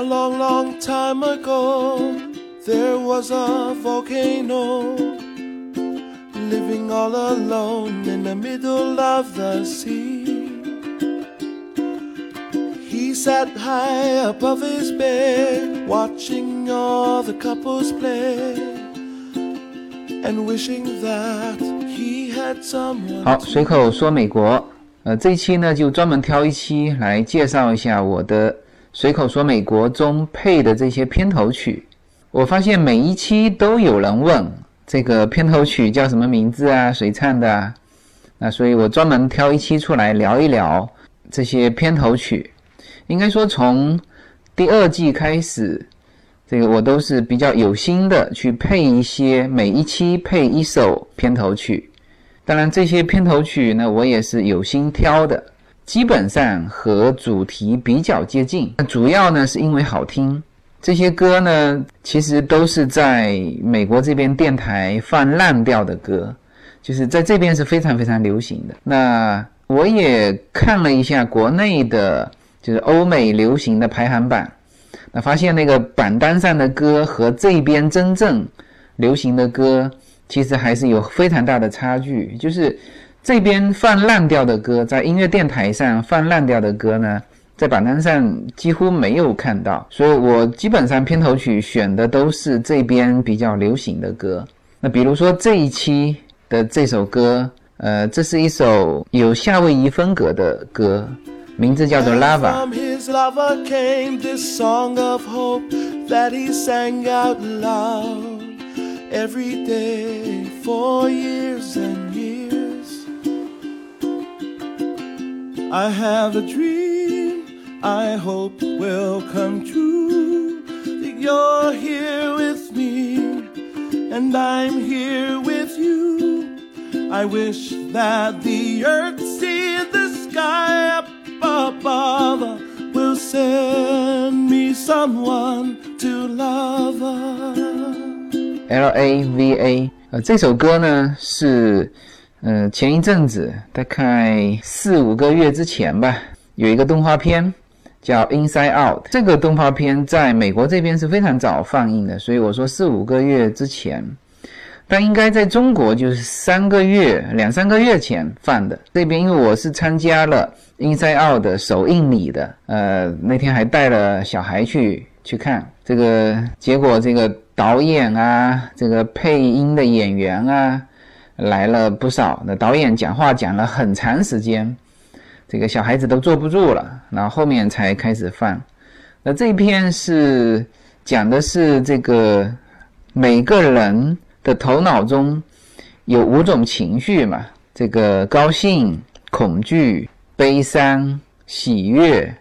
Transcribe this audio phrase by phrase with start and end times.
[0.00, 2.14] A long, long time ago,
[2.66, 4.96] there was a volcano
[6.34, 10.24] living all alone in the middle of the sea.
[12.88, 18.54] He sat high above his bed, watching all the couples play,
[20.24, 23.24] and wishing that he had someone.
[23.24, 24.64] 好，随口说美国，
[25.04, 28.54] 呃，这一期呢就专门挑一期来介绍一下我的
[28.93, 31.87] 随口说美国中配的这些片头曲。
[32.29, 34.45] 我发现每一期都有人问
[34.85, 37.73] 这个片头曲叫什么名字啊，谁唱的啊？
[38.37, 40.89] 那所以我专门挑一期出来聊一聊
[41.29, 42.51] 这些片头曲。
[43.07, 43.99] 应该说，从
[44.55, 45.85] 第二季开始，
[46.47, 51.89] 这个我都是比较有心的去配一些，每一期配一首片头曲。
[52.43, 55.41] 当然，这些片头曲呢，我也是有心挑的，
[55.91, 58.73] 基本上和主题比较接近。
[58.87, 60.41] 主要呢是因为好听。
[60.81, 66.33] 这些歌呢，其实都是在美国这边电台放烂掉的歌，
[66.81, 68.75] 就是在这边是非常非常流行的。
[68.85, 74.49] 那我也看了一下国内的，就是欧美流行的排行榜，
[75.11, 78.47] 那发现那个榜单上的歌和这边真正
[78.95, 79.91] 流行的歌，
[80.29, 82.37] 其实还是有非常大的差距。
[82.37, 82.79] 就是
[83.23, 87.21] 这边放烂掉的歌，在音乐电台上放烂掉的歌呢。
[87.57, 94.43] 在榜单上几乎没有看到，所以我基本上片头曲选的都是这边比较流行的歌。
[94.79, 96.15] 那比如说这一期
[96.49, 101.07] 的这首歌，呃，这是一首有夏威夷风格的歌，
[101.55, 102.65] 名字叫做《Lava》。
[117.82, 120.62] I hope will come true.
[120.84, 123.16] That you're here with me,
[124.10, 126.58] and I'm here with you.
[127.12, 131.08] I wish that the earth, see the sky up
[131.42, 132.60] above,
[132.94, 137.00] will send me someone to love.
[138.68, 141.92] L A V A，呃，这首歌呢是，
[142.41, 146.17] 呃，前一阵子，大概四五个月之前吧，
[146.55, 147.53] 有一个动画片。
[148.01, 154.03] 叫 Inside Out，这个动画片在美国这边是非常早放映的，所以我说四五个月之前，
[154.87, 158.79] 但应该在中国就是三个月、两三个月前放的。
[158.91, 170.81] 这边因为我是参加了 Inside Out 的首映礼的，呃，那天还带了小孩去去看这个，结果这个导演啊，这个配音的演员啊，
[171.41, 172.41] 来了不少。
[172.45, 174.75] 那导演讲话讲了很长时间。
[175.47, 178.59] 这个小孩子都坐不住了，然后后面才开始放。
[179.21, 180.65] 那这一篇是
[181.03, 182.49] 讲的是这个
[183.13, 185.41] 每个人的头脑中
[186.05, 188.97] 有五种情绪嘛，这个高兴、
[189.29, 192.33] 恐惧、悲伤、喜悦、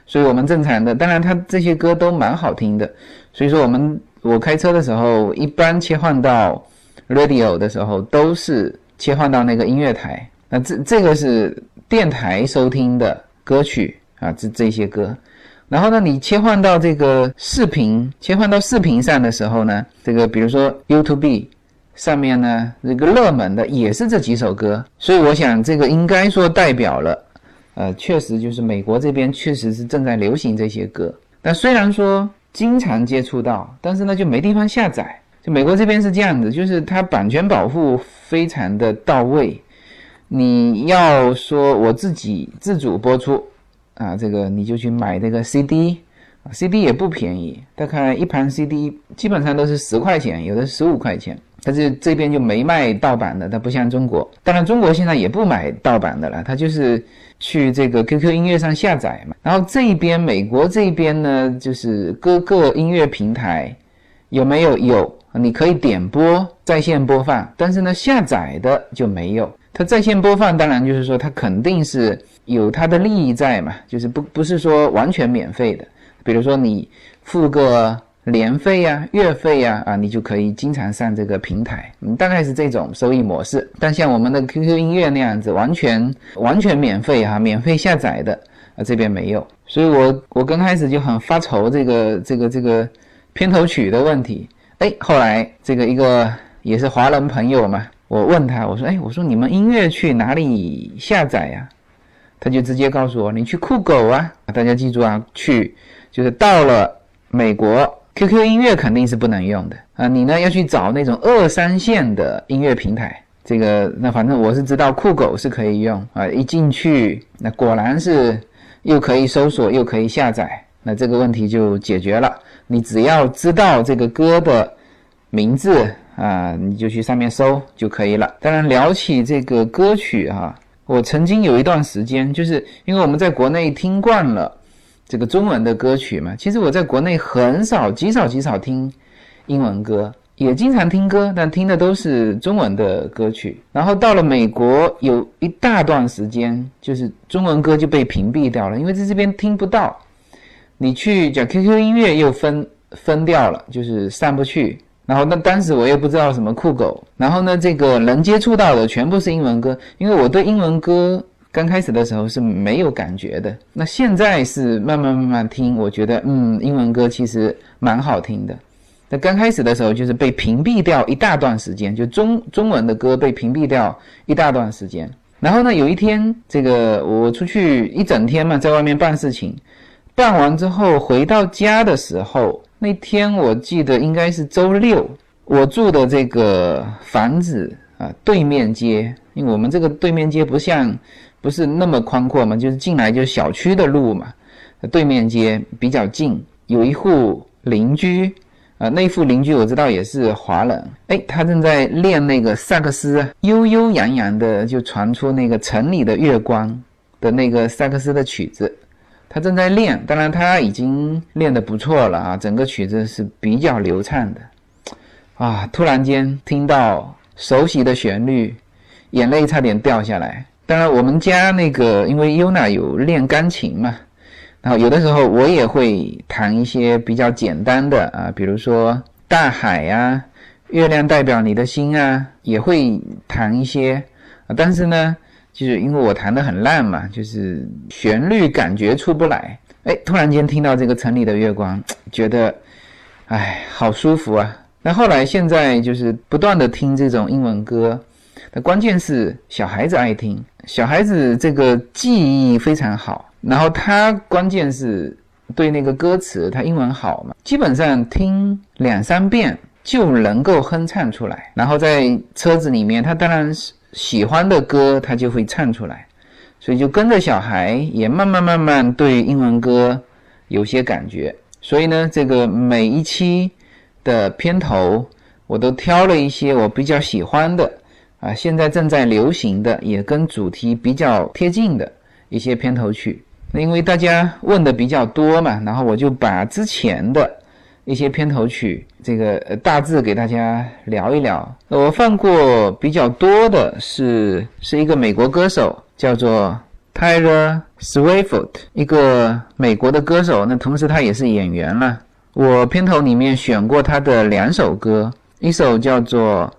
[0.10, 2.92] 所以我们正常的，当然他这些歌都蛮好听的。
[3.32, 6.66] 所以说我们我开车的时候，一般切换到
[7.08, 10.28] radio 的时候，都是切换到那个音乐台。
[10.50, 11.56] 那这这个是
[11.88, 15.16] 电台收听的歌曲啊，这这些歌。
[15.68, 21.46] 然后呢，你切换到这个视频，切换到视频上的时候呢，这个比如说 YouTube
[21.94, 27.24] 上面呢，这个热门的也是这几首歌，所以我想这个应该说代表了，
[27.80, 31.14] 呃，确实就是美国这边确实是正在流行这些歌。
[31.42, 35.18] 但虽然说经常接触到，但是呢就没地方下载。
[35.42, 37.98] 就美国这边是这样子，就是它版权保护
[38.28, 39.62] 非常的到位，
[40.28, 43.42] 你要说我自己自主播出。
[43.94, 46.02] 啊，这个你就去买这个 CD，
[46.44, 51.40] 啊，CD 也不便宜，大概一盘 CD 基本上都是十块钱，有的十五块钱。
[51.64, 54.30] 但是这边就没卖盗版的，它不像中国。
[54.44, 57.04] 当然，中国现在也不买盗版的了，它就是
[57.40, 59.36] 去这个 QQ 音乐上下载嘛。
[59.42, 63.76] 然后这边美国这边呢，就是各个音乐平台
[64.30, 69.52] 有没有有，你可以点播在线播放，但是呢下载的就没有。
[69.72, 72.20] 它在线播放，当然就是说它肯定是。
[72.46, 75.86] 有它的利益在嘛，就是不不是说完全免费的，
[76.24, 76.90] 比如说你
[77.22, 83.68] 付个年费呀、月费呀，啊，你就可以经常上这个平台，嗯，大概是这种收益模式。
[83.80, 88.34] 但像我们的 QQ 音乐那样子，完全完全免费哈，免费下载的
[88.76, 89.46] 啊，这边没有。
[89.66, 92.88] 所以我我刚开始就很发愁这个这个这个
[93.34, 94.48] 片头曲的问题，
[94.80, 101.68] 哎，后来这个一个也是华人朋友嘛，我问他，我说，哎，我说你们音乐去哪里下载呀？
[102.42, 104.34] 他就直接告诉我：“你去酷狗啊！
[104.54, 105.76] 大家记住啊，去
[106.10, 106.90] 就是到了
[107.32, 110.06] 美国，QQ 音乐肯定是不能用的啊。
[110.10, 113.18] 你呢要去找那种二三线的音乐平台。
[113.46, 116.28] 这个那反正我是知道酷狗是可以用啊。
[116.28, 118.38] 一进去，那果然是
[118.82, 122.38] 又可以搜索又可以下载，那这个问题就解决了。
[122.68, 124.70] 你只要知道这个歌的
[125.30, 128.36] 名字啊，你就去上面搜就可以了。
[128.42, 130.54] 当然聊起这个歌曲哈。”
[130.86, 134.52] 我曾经有一段时间，就是因为我们在国内听惯了
[135.10, 138.94] 这个中文的歌曲嘛，其实我在国内很少、极少、极少听
[139.48, 143.60] 英文歌，也经常听歌，但听的都是中文的歌曲。
[143.72, 149.98] 然后到了美国，有一大段时间就是中文歌就被屏蔽掉了，因为在这边听不到。
[150.78, 154.78] 你去讲 QQ 音乐又分分掉了，就是上不去。
[155.08, 163.56] 然后那当时我又不知道什么酷狗，然后呢，这个能接触到的全部是英文歌，因为我对英文歌刚开始的时候是没有感觉的。
[163.74, 168.58] 那现在是慢慢慢慢听，我觉得嗯，英文歌其实蛮好听的。
[169.10, 175.10] 那刚开始的时候就是被屏蔽掉一大段时间，就中中文的歌被屏蔽掉一大段时间。
[175.40, 179.56] 然后呢，有一天这个我出去一整天嘛，在外面办事情，
[180.14, 182.62] 办完之后回到家的时候。
[182.82, 185.10] 那天我记得应该是周六，
[185.44, 190.98] 我住的这个房子啊，对面街，因为我们这个对面街不像，
[191.42, 194.34] 不是那么宽阔嘛，就是进来就是小区的路嘛，
[194.92, 198.34] 对面街比较近，有一户邻居
[198.78, 206.82] 啊，那户邻居我知道也是华人，哎，他正在练那个萨克斯，悠悠扬扬的就传出那个城里的月光
[207.22, 208.74] 的那个萨克斯的曲子。
[209.32, 214.42] 他正在练，当然他已经练得不错了啊，整个曲子是比较流畅的，
[215.38, 218.56] 啊，突然间听到熟悉的旋律，
[219.12, 220.44] 眼泪差点掉下来。
[220.70, 223.96] 当然，我们家那个因为优娜有练钢琴嘛，
[224.62, 230.24] 然后有的时候我也会弹一些比较简单的啊，比如说大海呀，
[230.70, 233.96] 月亮代表你的心啊，也会弹一些
[234.46, 235.18] 啊，但是呢。
[235.52, 239.60] 就是因为我弹的很烂嘛，就是旋律感觉出不来。
[239.84, 241.82] 哎，突然间听到这个城里的月光，
[242.14, 242.54] 觉得，
[243.26, 244.56] 哎，好舒服啊。
[244.82, 248.00] 那后来现在就是不断的听这种英文歌，
[248.54, 255.18] 那关键是小孩子爱听，小孩子这个记忆非常好，然后他关键是
[255.56, 261.52] 对那个歌词，他英文好嘛，基本上听两三遍就能够哼唱出来。
[261.54, 263.74] 然后在车子里面，他当然是。
[263.92, 266.06] 喜欢的歌，他就会唱出来，
[266.60, 270.00] 所以就跟着小孩也慢慢慢慢对英文歌
[270.48, 271.36] 有些感觉。
[271.60, 273.50] 所以呢，这个每一期
[274.04, 275.04] 的片头
[275.48, 277.79] 我都挑了一些我比较喜欢的
[278.20, 281.92] 啊，现在正在流行的，也跟主题比较贴近的
[282.30, 283.24] 一些片头曲。
[283.52, 287.30] 那因为大家问的比较多嘛，然后我就把之前的。
[287.86, 291.56] 一些片头曲，这个大致给大家聊一聊。
[291.70, 296.56] 我放过比较多的是是一个美国歌手，叫做
[296.94, 300.46] Taylor Swift，一个美国的歌手。
[300.46, 302.00] 那同时他也是演员了。
[302.34, 306.46] 我片头里面选过他的两首歌，一首叫做《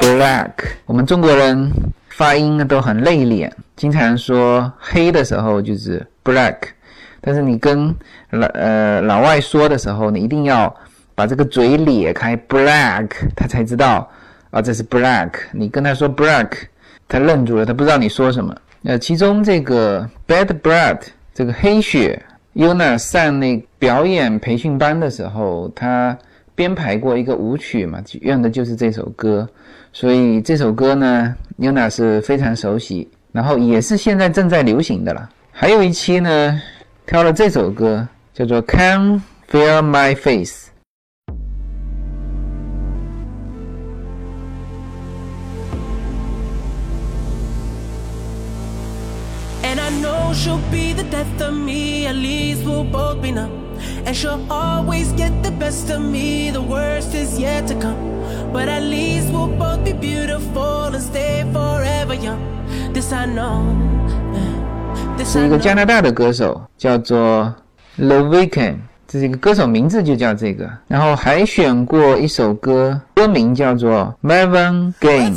[0.00, 0.50] Black，
[0.86, 1.70] 我们中国人
[2.08, 6.56] 发音都很内敛，经常说黑的时候就是 black，
[7.20, 7.94] 但是你跟
[8.30, 10.74] 老呃老外说的时候，你一定要
[11.14, 14.10] 把这个嘴咧开，black，他才知道
[14.50, 15.30] 啊这是 black。
[15.52, 16.50] 你跟他说 black，
[17.06, 18.52] 他愣住了，他不知道你说什么。
[18.82, 20.98] 呃，其中这个 bad blood，
[21.32, 22.20] 这个黑血
[22.54, 26.16] ，Yuna 上那表演培训班的时候，他
[26.54, 29.48] 编排过一个舞曲嘛，用的就是这首歌。
[29.92, 35.28] 所以这首歌呢，Yuna 是非常熟悉，然后也是现在正在流行的了。
[35.50, 36.62] 还有一期呢，
[37.06, 40.66] 挑了这首歌，叫做《Can Feel My Face》。
[54.05, 57.97] And she'll always get the best of me, the worst is yet to come.
[58.53, 62.39] But at least we'll both be beautiful and stay forever young.
[62.93, 63.63] This I know.
[65.25, 67.51] 是一个加拿大的歌手，叫做
[67.97, 70.69] The Weeknd，这是一个歌手名字就叫这个。
[70.87, 75.33] 然后还选过一首歌，歌名叫做 Marvin Gaye。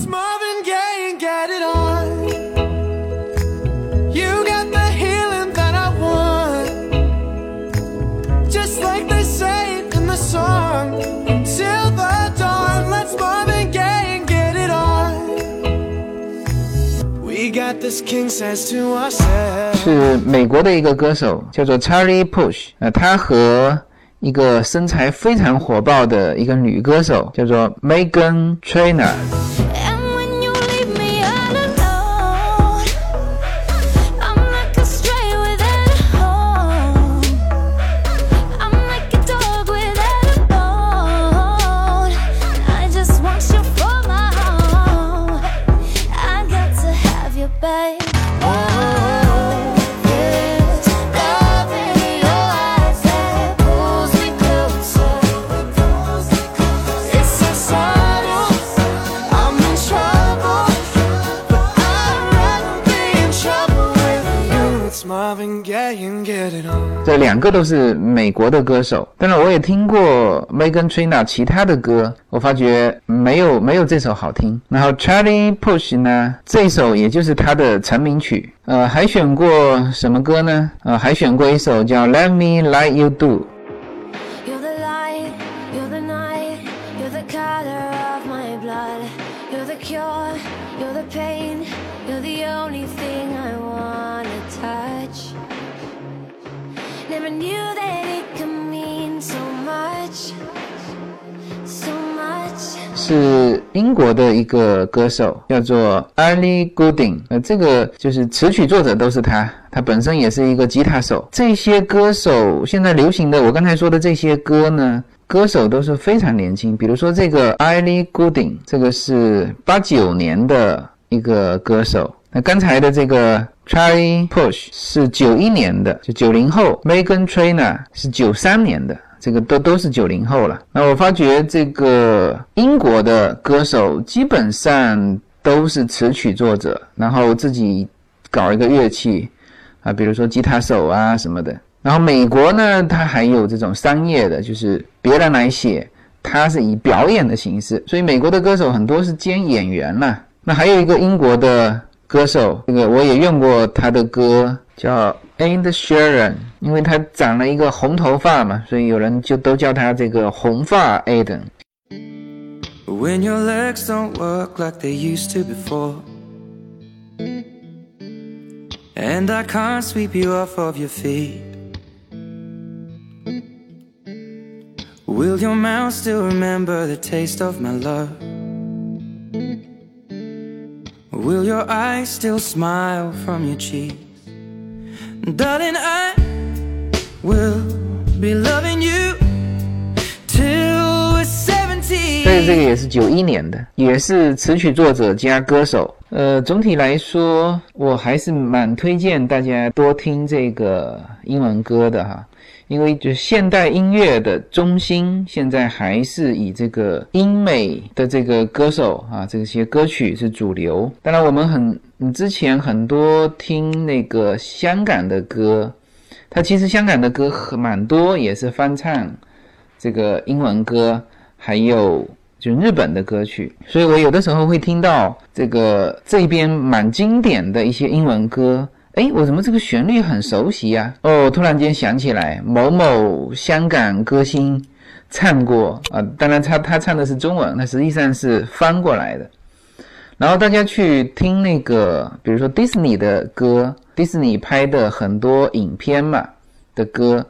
[19.74, 22.70] 是美国的一个歌手，叫做 Charlie Push。
[22.80, 23.78] 呃，他和
[24.20, 29.12] 一个身材非常火爆的一个女歌手，叫做 Megan Trainer。
[67.44, 74.62] 歌都是美国的歌手，当然我也听过 Megan Trainor 其他的歌，我发觉没有没有这首好听。
[74.70, 79.46] 然后 Charlie Push 呢，这首也就是他的成名曲，呃，还选过
[79.92, 80.72] 什么歌呢？
[80.84, 83.46] 呃，还选过一首叫 Let Me Like You Do。
[103.06, 107.20] 是英国的一个歌手，叫做 Ellie Goulding。
[107.28, 111.28] 呃，这个就是词曲作者都是他，他本身也是一个吉他手。
[111.30, 116.78] 这些歌手现在流行的，我刚才说的这些歌呢，歌手都是非常年轻。
[116.78, 122.16] 比如说这个 Ellie Goulding，这个是八九年的一个歌手。
[122.32, 126.82] 那刚才的这个 Charlie Push 是九一年的，就九零后。
[126.86, 128.98] Megan Trainor 是九三年的。
[129.24, 130.62] 这个都都是九零后了。
[130.74, 137.88] 那我发觉这个英国的歌手基本上都是词曲作者，然后自己
[138.30, 139.30] 搞一个乐器
[139.82, 141.58] 啊，比如说吉他手啊什么的。
[141.82, 145.90] 然后美国呢，他还有这种商业的，就是别人来写，
[146.22, 147.82] 他是以表演的形式。
[147.88, 150.22] 所以美国的歌手很多是兼演员了。
[150.44, 155.16] 那还有一个英国的歌手，这个我也用过他的歌，叫。
[155.39, 165.97] And Sharon，因为他长了一个红头发嘛，所以有人就都叫他这个红发 Aiden。When your legs don't work like they used to before,
[168.97, 171.43] and I can't sweep you off of your feet,
[175.07, 178.09] will your mouth still remember the taste of my love?
[181.13, 183.97] Will your eyes still smile from your cheek?
[185.26, 186.14] Darling, I
[187.24, 187.62] will
[188.20, 189.16] be loving you
[190.28, 192.24] till we're seventy。
[192.24, 195.96] 所以这个也是九一年的，也是词曲作者加歌手。
[196.16, 202.24] 呃，总体来说，我还是蛮推荐大家多听这个英文歌的哈。
[202.68, 210.92] 因为就现代音乐的中心，现在还是以这个英美的这个歌手啊，这些歌曲是主流。
[211.02, 215.74] 当然，我们很之前很多听那个香港的歌，
[216.30, 219.12] 它其实香港的歌很蛮多，也是翻唱
[219.80, 221.02] 这个英文歌，
[221.38, 222.08] 还有
[222.44, 223.56] 就日本的歌曲。
[223.66, 228.68] 所以我有的时候会听到这个这边蛮经典的一些英文歌。
[228.96, 230.94] 哎，我怎么这个旋律很熟悉呀？
[231.04, 234.62] 哦，突然间想起来，某某香港歌星
[235.10, 236.00] 唱过啊。
[236.18, 239.28] 当然，他他唱的是中文，他实际上是翻过来的。
[240.18, 246.30] 然后大家去听那个，比如说迪士尼的歌，迪士尼拍的很多影片嘛
[246.76, 247.26] 的歌，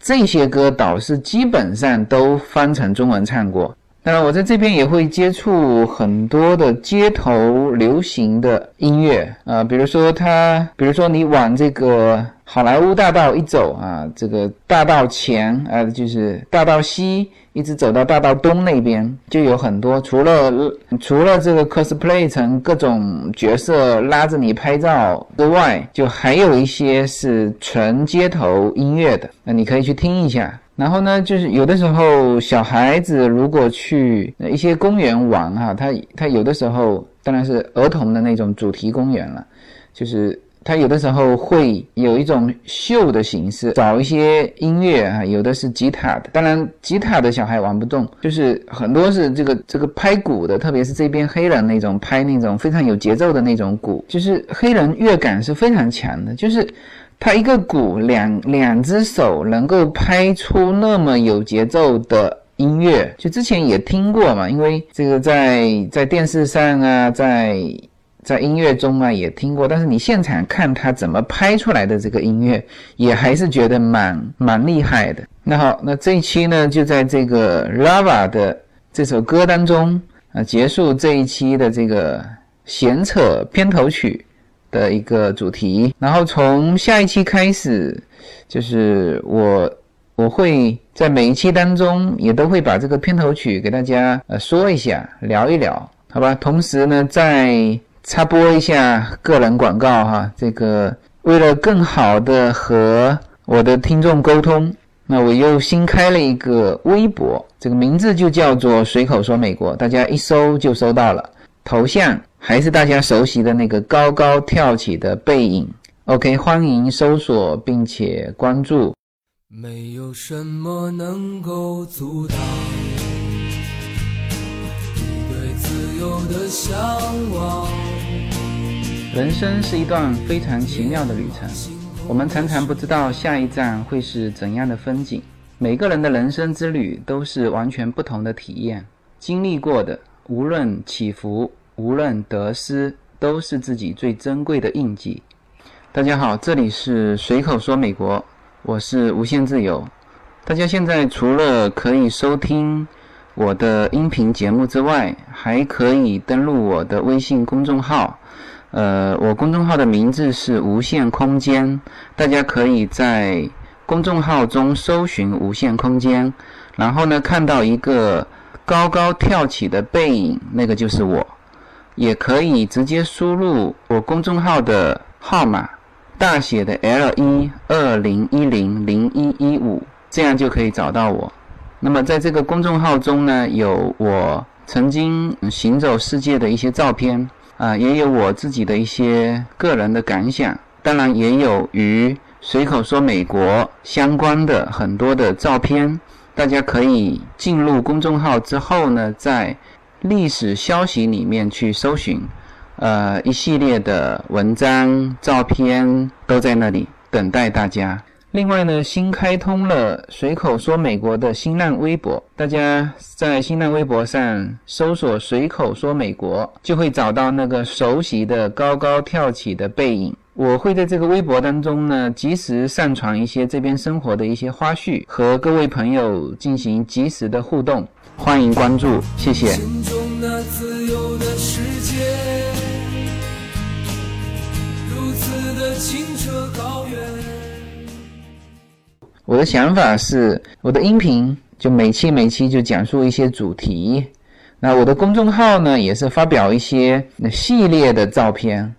[0.00, 3.76] 这些歌倒是基本上都翻成中文唱过。
[4.04, 20.52] 当然，我在这边也会接触很多的街头流行的音乐啊，比如说他，比如说你往这个好莱坞大道一走啊，这个大道前啊，就是大道西，一直走到大道东那边，就有很多除了
[21.00, 30.60] 除了这个 cosplay 成各种角色拉着你拍照之外，就还有一些是纯街头音乐的，那你可以去听一下。
[30.76, 39.46] 然后呢，就是有的时候小孩子如果去一些公园玩哈，他他有的时候当然是儿童的那种主题公园了，
[39.92, 56.66] 就是他有的时候会有一种秀的形式，找一些音乐啊，有的是吉他的，当然吉他的小孩玩不动，就是很多是这个这个拍鼓的，特别是这边黑人那种拍那种非常有节奏的那种鼓，就是黑人乐感是非常强的，就是。
[57.18, 67.58] 他一个鼓，两两只手能够拍出那么有节奏的音乐，就之前也听过嘛，因为这个在在电视上啊，在
[68.22, 72.64] 在音乐中啊也听过，但是你现场看他怎么拍出来的这个音乐，
[72.96, 75.22] 也还是觉得蛮蛮厉害的。
[75.42, 78.58] 那好，那这一期呢就在这个 Lava 的
[78.92, 80.00] 这首歌当中
[80.32, 82.24] 啊结束这一期的这个
[82.64, 84.24] 闲扯片头曲
[84.74, 85.94] 的一个主题。
[86.00, 87.96] 然后从下一期开始，
[88.48, 89.70] 就是我
[90.16, 96.34] 我会在每一期当中也都会把这个片头曲给大家呃说一下，聊一聊，好吧？
[96.34, 104.74] 同时呢，再插播一下个人广告哈，这个为了更好的和我的听众沟通，
[105.06, 111.30] 那我又新开了一个微博，这个名字就叫做“随口说美国”，大家一搜就搜到了。
[111.64, 115.66] 头像还是大家熟悉的那个高高跳起的背影。
[116.04, 118.94] OK，欢迎搜索并且关注。
[119.48, 122.36] 没有什么能够阻挡
[124.94, 126.76] 你对自由的向
[127.32, 127.66] 往。
[129.14, 131.48] 人生是一段非常奇妙的旅程，
[132.06, 135.22] 我们常常不知道下一站会是怎样的风景。
[135.56, 138.84] 每个人的人生之旅都是完全不同的体验，
[139.18, 145.20] 经历过的无论起伏，无论得失，都是自己最珍贵的印记。
[145.90, 148.24] 大家好，这里是随口说美国，
[148.62, 149.84] 我是无限自由。
[150.44, 152.86] 大家现在除了可以收听
[153.34, 158.20] 我的音频节目之外，还可以登录我的微信公众号。
[158.70, 161.80] 呃，我公众号的名字是无限空间，
[162.14, 163.48] 大家可以在
[163.84, 166.32] 公众号中搜寻“无限空间”，
[166.76, 168.24] 然后呢，看到一个
[168.64, 171.26] 高高跳起的背影，那个就是我。
[171.94, 175.68] 也可以直接输入我公众号的号码，
[176.18, 181.32] 大写的 L 一二零一零零一一五，这样就可以找到我。
[181.80, 187.28] 那么在这个公众号中呢，有我曾经行走世界的一些照片。
[187.56, 196.00] 啊，也有我自己的一些个人的感想，当然也有与随口说美国相关的很多的照片。
[196.34, 199.56] 大家可以进入公众号之后呢，在
[200.04, 202.20] 历史消息里面去搜寻，
[202.76, 207.98] 呃，一系列的文章、照片都在那里等待大家。
[208.32, 220.14] 另外呢，新开通了随口说美国的新浪微博，大家在新浪微博上搜索“随口说美国”，就会找到那个熟悉的高高跳起的背影。
[220.34, 227.86] 我会在这个微博当中呢，及时上传一些这边生活的一些花絮，和各位朋友进行及时的互动。
[228.16, 229.58] 欢迎关注，谢谢。
[239.26, 244.04] 我的想法是，我的音频就每期每期就讲述一些主题，
[244.60, 248.74] 那我的公众号呢也是发表一些那系列的照片，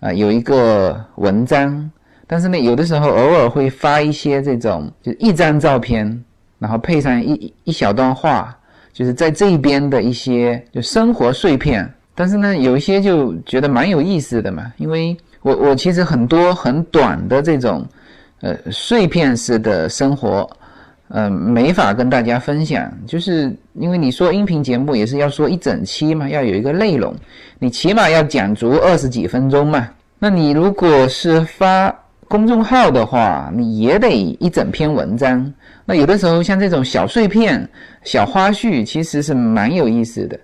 [0.00, 1.90] 啊，有一个文章，
[2.26, 6.24] 但是呢有的时候偶尔会发一些这种就一张照片，
[6.58, 8.56] 然后配上一一小段话，
[8.94, 17.86] 就是在这边的一些就生活碎片，但是呢有一些就觉得蛮有意思的嘛，因为我我其实很多很短的这种。
[18.40, 20.50] 呃，碎片式的生活，
[21.08, 27.14] 呃，没法跟大家分享，就是因为你说音频节目也是要说一整期嘛，要有一个内容，
[27.58, 29.88] 你起码要讲足二十几分钟嘛。
[30.18, 31.94] 那你如果是发
[32.34, 35.54] 公众号的话，你也得一整篇文章。
[35.84, 37.64] 那有的时候像这种小碎片、
[38.02, 40.40] 小花絮，其实是蛮有意思的。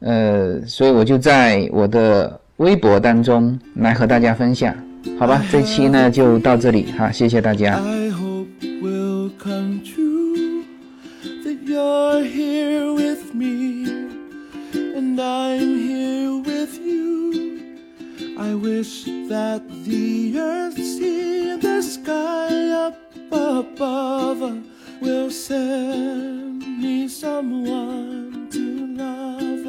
[0.00, 4.74] 呃，所以我就在我的微博当中来和大家分享。
[5.18, 7.80] 好吧，这期呢就到这里哈，谢谢大家。
[18.62, 22.96] wish that the earth and the sky up
[23.32, 24.40] above
[25.00, 29.66] will send me someone to love.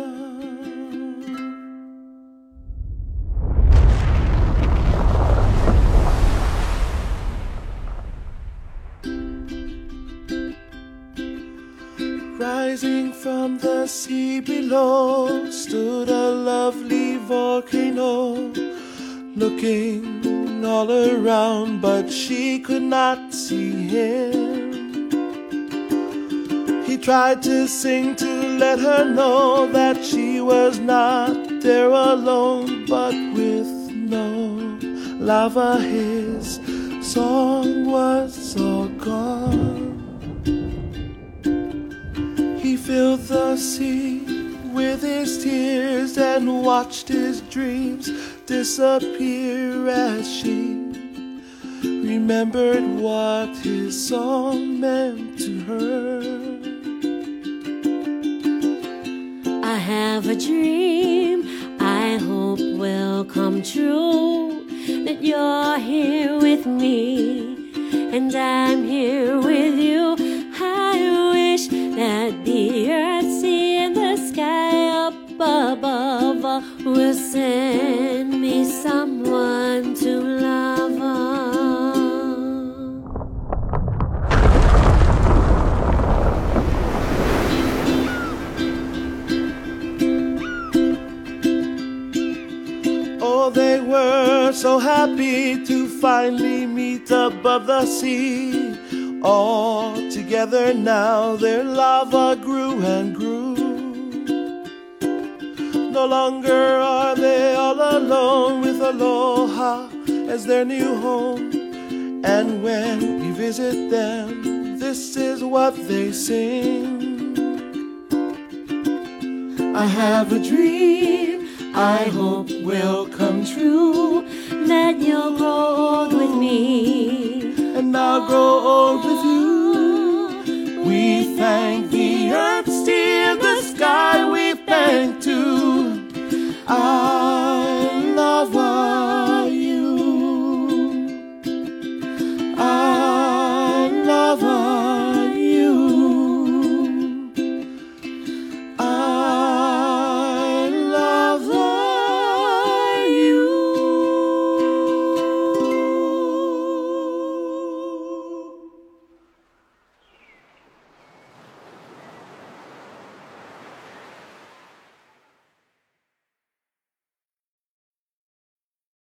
[12.40, 18.53] Rising from the sea below stood a lovely volcano
[19.36, 25.10] looking all around, but she could not see him.
[26.86, 33.14] He tried to sing to let her know that she was not there alone, but
[33.34, 34.78] with no
[35.20, 36.60] lava, his
[37.02, 39.94] song was all gone
[42.62, 44.20] He filled the sea
[44.74, 48.10] with his tears and watched his dreams
[48.46, 50.74] disappear as she
[51.84, 56.22] remembered what his song meant to her.
[59.64, 64.66] I have a dream I hope will come true
[65.06, 67.54] that you're here with me
[68.16, 70.16] and I'm here with you.
[70.60, 78.33] I wish that the earth, sea, and the sky up above will send
[78.84, 81.00] someone to love.
[81.00, 82.04] on.
[93.22, 98.76] Oh, they were so happy to finally meet above the sea.
[99.24, 103.43] All together now their lava grew and grew.
[105.94, 109.90] No longer are they all alone with Aloha
[110.28, 111.52] as their new home.
[112.26, 117.28] And when we visit them, this is what they sing.
[119.76, 124.28] I have a dream I hope will come true.
[124.68, 127.54] That you'll grow old with me.
[127.78, 129.44] And I'll grow old with you.